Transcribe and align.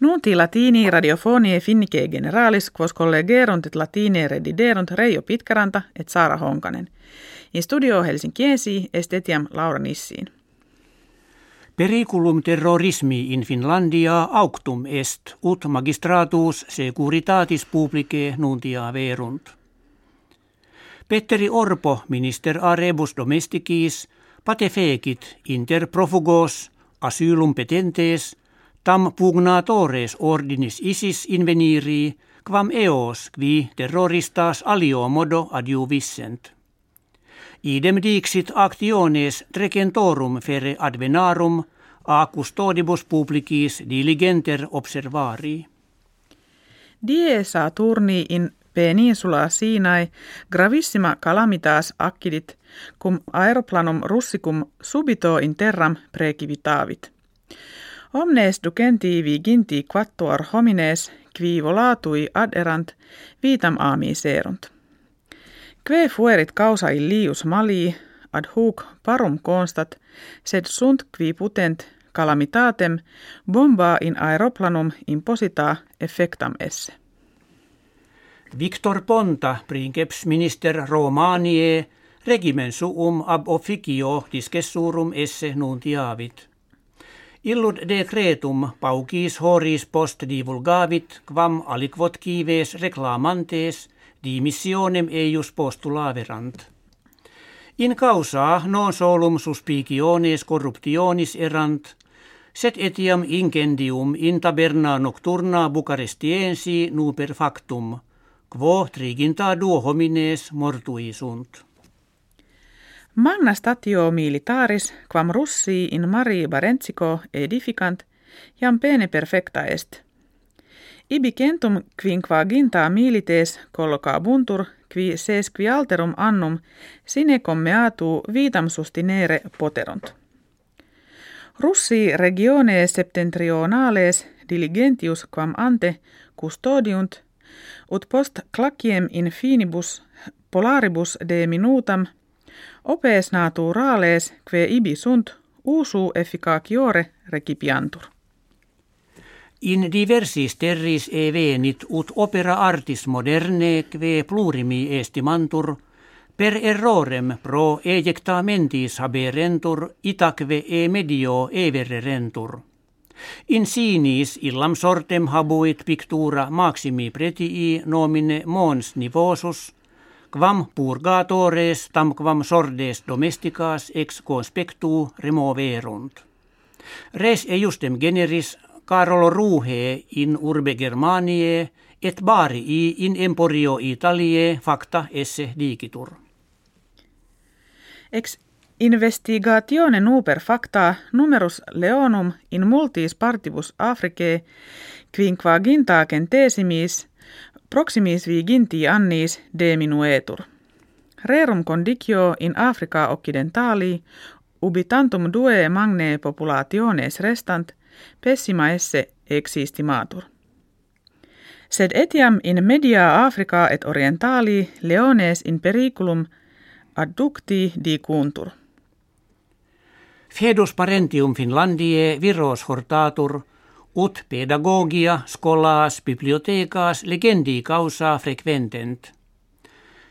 Nunti 0.00 0.34
latini 0.34 0.90
radiofonie 0.90 1.60
finnike 1.60 2.08
generalis 2.08 2.70
quos 2.70 2.94
collegerunt 2.94 3.66
et 3.66 3.74
latine 3.74 4.28
rediderunt 4.28 4.90
Reijo 4.90 5.22
Pitkaranta 5.22 5.82
et 5.98 6.08
Saara 6.08 6.36
Honkanen. 6.36 6.88
In 7.54 7.62
studio 7.62 8.02
Helsinkiesi 8.02 8.90
estetiam 8.94 9.46
Laura 9.50 9.78
Nissiin. 9.78 10.26
Periculum 11.76 12.42
terrorismi 12.42 13.32
in 13.32 13.42
Finlandia 13.42 14.28
auctum 14.32 14.86
est, 14.86 15.34
ut 15.44 15.64
magistratus 15.64 16.64
securitatis 16.68 17.66
publicae 17.66 18.34
nuntia 18.38 18.92
verunt. 18.92 19.48
Petteri 21.08 21.48
Orpo, 21.48 22.02
minister 22.08 22.58
a 22.62 22.76
rebus 22.76 23.16
domesticis, 23.16 24.08
patefecit 24.44 25.36
inter 25.48 25.86
profugos 25.86 26.70
asylum 27.00 27.54
petentes, 27.54 28.36
tam 28.88 29.12
pugnatores 29.12 30.16
ordinis 30.18 30.80
isis 30.80 31.26
inveniri, 31.28 32.16
quam 32.44 32.70
eos 32.72 33.30
qui 33.30 33.68
terroristas 33.76 34.62
alio 34.66 35.08
modo 35.08 35.48
adjuvissent. 35.52 36.48
Idem 37.62 37.98
dixit 38.02 38.52
actiones 38.54 39.44
trecentorum 39.52 40.38
fere 40.40 40.72
advenarum 40.78 41.58
a 42.06 42.26
custodibus 42.32 43.04
publicis 43.04 43.82
diligenter 43.90 44.66
observari. 44.70 45.66
Die 47.08 47.44
Saturni 47.44 48.24
in 48.28 48.50
peninsula 48.74 49.48
Sinai 49.48 50.06
gravissima 50.50 51.16
calamitas 51.20 51.92
accidit 51.98 52.56
cum 52.98 53.20
aeroplanum 53.32 54.00
russicum 54.02 54.64
subito 54.82 55.38
in 55.38 55.56
terram 55.56 55.96
precivitavit. 56.12 57.12
Omnes 58.14 58.60
ducenti 58.64 59.24
viginti 59.24 59.84
quattuor 59.92 60.42
homines 60.52 61.12
qui 61.36 61.62
volatui 61.62 62.28
aderant 62.34 62.94
vitam 63.42 63.76
aami 63.78 64.14
serunt. 64.14 64.70
Kve 65.84 66.08
fuerit 66.08 66.52
causa 66.52 66.88
illius 66.88 67.44
mali 67.44 67.94
ad 68.32 68.44
hoc 68.56 68.84
parum 69.02 69.38
constat, 69.38 69.98
sed 70.44 70.64
sunt 70.64 71.02
qui 71.16 71.32
putent 71.32 71.86
calamitatem 72.12 72.98
bomba 73.52 73.96
in 74.00 74.16
aeroplanum 74.22 74.90
imposita 75.06 75.76
effectam 76.00 76.54
esse. 76.60 76.92
Victor 78.58 79.02
Ponta, 79.02 79.56
princeps 79.66 80.26
minister 80.26 80.84
Romanie, 80.88 81.88
regimen 82.26 82.72
suum 82.72 83.24
ab 83.26 83.48
officio 83.48 84.26
discessurum 84.32 85.12
esse 85.14 85.52
nuntiavit. 85.54 86.48
Illud 87.48 87.78
decretum 87.88 88.66
paucis 88.80 89.38
horis 89.40 89.84
post 89.86 90.24
divulgavit 90.28 91.22
quam 91.24 91.62
aliquot 91.66 92.18
kives 92.20 92.74
reclamantes– 92.82 93.76
dimissionem 94.24 95.08
eius 95.08 95.52
postulaverant. 95.52 96.66
In 97.78 97.94
causa 97.94 98.62
non 98.66 98.92
solum 98.92 99.38
suspiciones 99.38 100.44
corruptionis 100.44 101.36
erant, 101.36 101.94
sed 102.52 102.74
etiam 102.76 103.22
incendium 103.22 104.14
in 104.16 104.40
taberna 104.40 104.98
nocturna 104.98 105.68
Bucarestiensi 105.70 106.90
nuper 106.90 107.34
factum, 107.34 107.94
quo 108.50 108.88
triginta 108.92 109.54
duo 109.60 109.80
homines 109.80 110.50
mortui 110.52 111.12
sunt. 111.12 111.67
Magna 113.14 113.54
statio 113.54 114.10
militaris, 114.10 114.94
quam 115.12 115.30
russi 115.30 115.88
in 115.92 116.08
mari 116.08 116.46
Barentsico 116.48 117.20
edificant, 117.34 118.02
jam 118.60 118.78
pene 118.78 119.08
perfecta 119.08 119.64
est– 119.64 120.02
Ibi 121.10 121.32
centum 121.32 121.82
quinquaginta 122.02 122.90
milites 122.90 123.60
buntur, 124.22 124.64
qui 124.92 125.16
ses 125.16 125.50
qui 125.50 125.68
alterum 125.68 126.14
annum 126.16 126.58
sine 127.06 127.38
commeatu 127.38 128.22
vitam 128.32 128.68
sustinere 128.68 129.40
poterunt. 129.58 130.14
Russi 131.60 132.16
regione 132.16 132.86
septentrionales 132.86 134.26
diligentius 134.48 135.26
quam 135.30 135.54
ante 135.56 136.00
custodiunt, 136.36 137.22
ut 137.90 138.06
post 138.08 138.40
claciem 138.56 139.08
in 139.10 139.30
finibus 139.30 140.02
polaribus 140.50 141.18
de 141.28 141.46
minutam 141.46 142.06
opes 142.84 143.32
naturales 143.32 144.32
que 144.50 144.66
ibi 144.66 144.96
sunt 144.96 145.34
usu 145.64 146.10
efficaciore 146.14 147.10
recipiantur. 147.28 148.02
In 149.60 149.88
diversis 149.90 150.56
terris 150.56 151.08
e 151.12 151.32
venit 151.32 151.84
ut 151.88 152.12
opera 152.14 152.54
artis 152.54 153.06
moderne 153.06 153.84
kve 153.90 154.22
plurimi 154.24 154.98
estimantur, 154.98 155.76
per 156.38 156.54
errorem 156.62 157.32
pro 157.42 157.80
ejectamentis 157.82 159.00
haberentur 159.02 159.88
itakve 160.02 160.62
e 160.68 160.88
medio 160.88 161.48
evererentur. 161.52 162.60
In 163.48 163.66
sinis 163.66 164.38
illam 164.42 164.76
sortem 164.76 165.26
habuit 165.26 165.82
pictura 165.84 166.46
maximi 166.50 167.10
pretii 167.10 167.82
nomine 167.86 168.42
mons 168.46 168.94
nivosus, 168.94 169.72
quam 170.30 170.66
purgatores 170.74 171.88
tam 171.92 172.14
quam 172.14 172.44
sordes 172.44 173.04
domesticas 173.06 173.92
ex 173.94 174.22
conspectu 174.22 175.12
removerunt. 175.18 176.12
Res 177.14 177.46
ejustem 177.48 177.98
generis 178.00 178.58
Carolo 178.84 179.30
Ruhe 179.30 180.04
in 180.10 180.36
urbe 180.40 180.74
Germanie 180.74 181.70
et 182.02 182.22
barii 182.22 182.94
in 182.98 183.16
emporio 183.16 183.78
Italie 183.80 184.58
facta 184.62 185.06
esse 185.10 185.52
digitur. 185.58 186.12
Ex 188.12 188.38
investigatione 188.80 190.00
nuper 190.00 190.40
facta 190.40 190.94
numerus 191.12 191.62
leonum 191.72 192.32
in 192.50 192.66
multis 192.66 193.14
partibus 193.14 193.74
Africae 193.78 194.44
quinquagintacen 195.16 196.28
tesimis 196.28 197.07
proximis 197.70 198.26
viginti 198.26 198.88
annis 198.88 199.40
deminuetur. 199.58 200.38
Rerum 201.24 201.64
condicio 201.64 202.34
in 202.40 202.54
Africa 202.56 203.08
occidentali 203.08 204.02
ubi 204.62 204.84
tantum 204.84 205.32
due 205.32 205.68
magne 205.68 206.18
populationes 206.18 207.20
restant 207.20 207.72
pessima 208.20 208.72
esse 208.72 209.08
existimatur. 209.30 210.22
Sed 211.70 211.90
etiam 211.94 212.40
in 212.42 212.64
media 212.64 213.26
Africa 213.26 213.68
et 213.70 213.84
orientali 213.84 214.68
leones 214.82 215.42
in 215.44 215.60
periculum 215.60 216.24
adducti 216.96 217.72
dicuntur. 217.84 218.48
Fedus 220.28 220.74
parentium 220.74 221.34
Finlandie 221.34 222.18
viros 222.20 222.62
hortatur, 222.68 223.40
ut 223.98 224.24
pedagogia 224.28 225.20
scholaas 225.26 226.02
bibliothecas 226.06 227.02
legendi 227.02 227.62
causa 227.62 228.18
frequentent. 228.18 229.12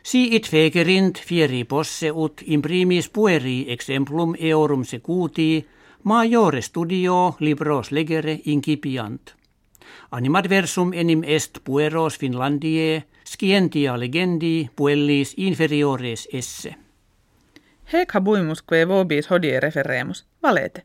Si 0.03 0.35
it 0.35 0.47
fegerint 0.51 1.19
fieri 1.27 1.63
posse 1.63 2.11
ut 2.11 2.41
imprimis 2.45 3.07
pueri 3.09 3.65
exemplum 3.75 4.35
eorum 4.39 4.83
secutii 4.83 5.65
Majore 6.03 6.61
studio 6.61 7.35
libros 7.39 7.91
legere 7.91 8.39
incipiant. 8.45 9.33
Animadversum 10.11 10.93
enim 10.93 11.23
est 11.23 11.59
pueros 11.63 12.19
Finlandie, 12.19 13.03
scientia 13.25 13.97
legendi 13.99 14.69
puellis 14.75 15.33
inferiores 15.37 16.27
esse. 16.33 16.75
Hec 17.93 18.15
habuimus 18.15 18.61
que 18.61 18.85
vobis 18.85 19.31
hodie 19.31 19.59
referemus, 19.59 20.25
valete. 20.43 20.83